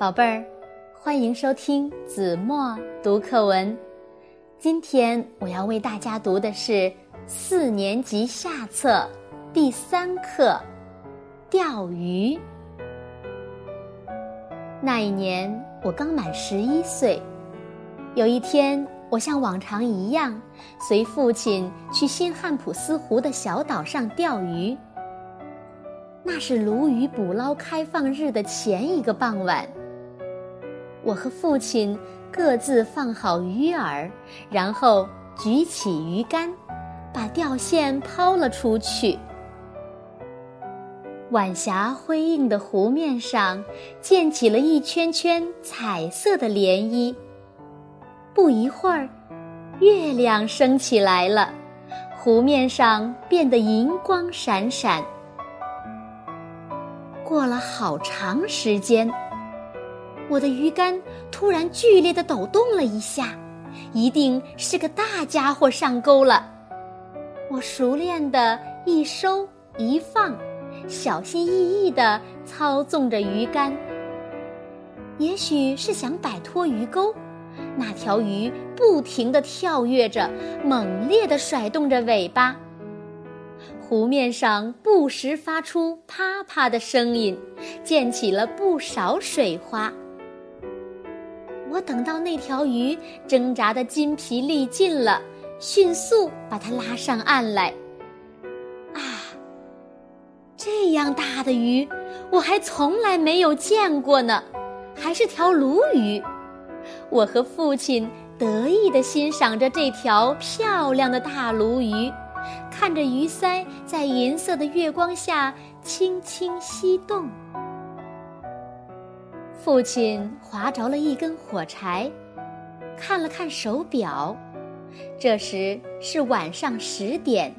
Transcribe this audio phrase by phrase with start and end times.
[0.00, 0.42] 宝贝儿，
[0.94, 3.76] 欢迎收听子墨读课文。
[4.58, 6.90] 今天我要为大家读的是
[7.26, 9.06] 四年级下册
[9.52, 10.58] 第三课
[11.50, 12.34] 《钓鱼》。
[14.80, 17.20] 那一年我刚满十一岁，
[18.14, 20.40] 有一天，我像往常一样
[20.80, 24.74] 随父亲去新汉普斯湖的小岛上钓鱼。
[26.24, 29.68] 那是鲈鱼捕捞开放日的前一个傍晚。
[31.02, 31.98] 我和父亲
[32.30, 34.10] 各自放好鱼饵，
[34.50, 36.52] 然后举起鱼竿，
[37.12, 39.18] 把钓线抛了出去。
[41.30, 43.64] 晚霞辉映的湖面上
[44.00, 47.14] 溅起了一圈圈彩色的涟漪。
[48.34, 49.08] 不一会儿，
[49.80, 51.50] 月亮升起来了，
[52.16, 55.02] 湖面上变得银光闪闪。
[57.24, 59.10] 过了好长时间。
[60.30, 60.96] 我的鱼竿
[61.32, 63.36] 突然剧烈的抖动了一下，
[63.92, 66.48] 一定是个大家伙上钩了。
[67.50, 70.32] 我熟练的一收一放，
[70.86, 73.76] 小心翼翼的操纵着鱼竿。
[75.18, 77.12] 也许是想摆脱鱼钩，
[77.76, 80.30] 那条鱼不停的跳跃着，
[80.64, 82.56] 猛烈的甩动着尾巴。
[83.80, 87.36] 湖面上不时发出啪啪的声音，
[87.82, 89.92] 溅起了不少水花。
[91.70, 95.22] 我等到那条鱼挣扎的筋疲力尽了，
[95.60, 97.72] 迅速把它拉上岸来。
[98.92, 99.00] 啊，
[100.56, 101.88] 这样大的鱼，
[102.30, 104.42] 我还从来没有见过呢，
[104.96, 106.20] 还是条鲈鱼。
[107.08, 112.12] 我和父亲得意地欣赏着这条漂亮的大鲈鱼，
[112.70, 117.28] 看着鱼鳃在银色的月光下轻轻翕动。
[119.62, 122.10] 父亲划着了一根火柴，
[122.96, 124.34] 看了看手表，
[125.18, 127.54] 这时是晚上十点，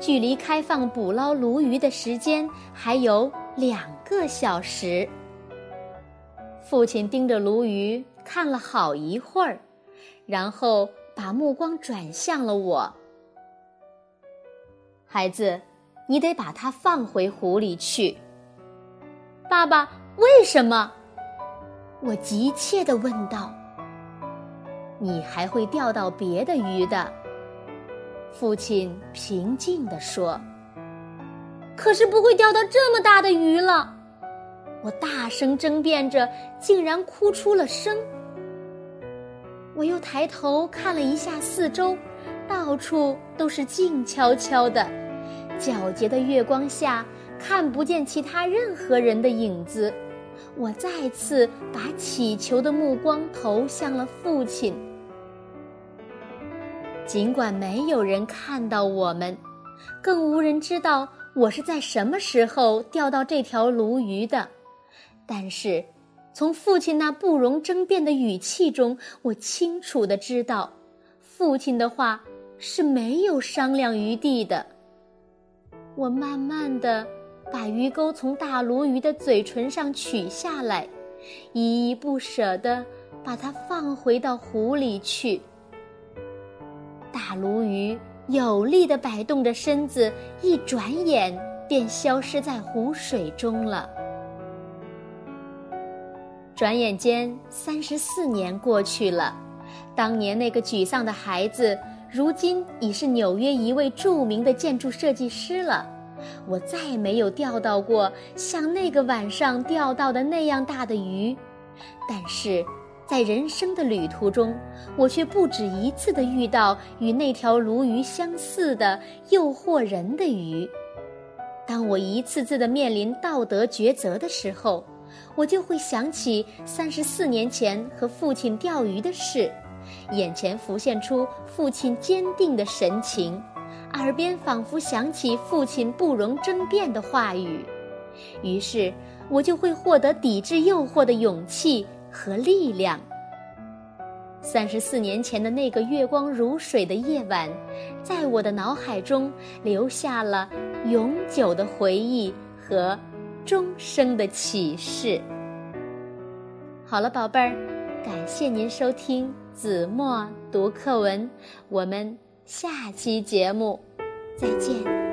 [0.00, 5.08] 距离开放捕捞鲈鱼的时间还有两个小时。
[6.64, 9.60] 父亲盯着鲈鱼看了好一会儿，
[10.26, 12.92] 然后把目光转向了我。
[15.06, 15.60] 孩子，
[16.08, 18.16] 你得把它放回湖里去。
[19.48, 20.92] 爸爸，为什么？
[22.00, 23.52] 我急切地问道
[25.00, 27.12] ：“你还会钓到别的鱼的。”
[28.32, 30.38] 父亲平静地说
[31.74, 33.94] ：“可是不会钓到这么大的鱼了。”
[34.84, 36.28] 我大声争辩着，
[36.60, 37.96] 竟然哭出了声。
[39.74, 41.96] 我又抬头看了一下四周，
[42.46, 44.86] 到处都是静悄悄的，
[45.58, 47.04] 皎洁的月光下
[47.38, 49.92] 看不见其他任何人的影子。
[50.56, 54.74] 我再次把乞求的目光投向了父亲。
[57.06, 59.36] 尽管没有人看到我们，
[60.02, 64.48] 更无人知道我是在什么时候钓到这条鲈鱼的，
[65.24, 65.84] 但是，
[66.32, 70.72] 从父亲那不容争辩的语气中，我清楚的知道，
[71.20, 72.20] 父亲的话
[72.58, 74.66] 是没有商量余地的。
[75.94, 77.06] 我慢慢的。
[77.52, 80.86] 把鱼钩从大鲈鱼的嘴唇上取下来，
[81.52, 82.84] 依依不舍地
[83.24, 85.40] 把它放回到湖里去。
[87.12, 87.98] 大鲈鱼
[88.28, 90.12] 有力地摆动着身子，
[90.42, 93.88] 一转眼便消失在湖水中了。
[96.54, 99.34] 转眼间，三十四年过去了，
[99.94, 101.78] 当年那个沮丧的孩子，
[102.10, 105.86] 如今已是纽约一位著名的建筑设计师了。
[106.46, 111.36] 我再没有钓到过像那个晚上钓到的那样大的鱼，
[112.08, 112.64] 但是，
[113.06, 114.54] 在人生的旅途中，
[114.96, 120.68] 我却不止一次地遇到与那条鲈鱼相似的诱惑人的鱼。
[121.66, 124.84] 当我一次次地面临道德抉择的时候，
[125.34, 129.50] 我就会想起三十四年前和父亲钓鱼的事，
[130.12, 133.40] 眼前浮现出父亲坚定的神情。
[133.94, 137.64] 耳边仿佛响起父亲不容争辩的话语，
[138.42, 138.92] 于是
[139.28, 143.00] 我就会获得抵制诱惑的勇气和力量。
[144.42, 147.50] 三十四年前的那个月光如水的夜晚，
[148.02, 149.32] 在我的脑海中
[149.64, 150.48] 留下了
[150.86, 152.96] 永久的回忆和
[153.44, 155.20] 终生的启示。
[156.84, 157.56] 好了，宝贝儿，
[158.04, 161.28] 感谢您收听子墨读课文，
[161.68, 162.25] 我们。
[162.46, 163.80] 下期节目，
[164.38, 165.05] 再见。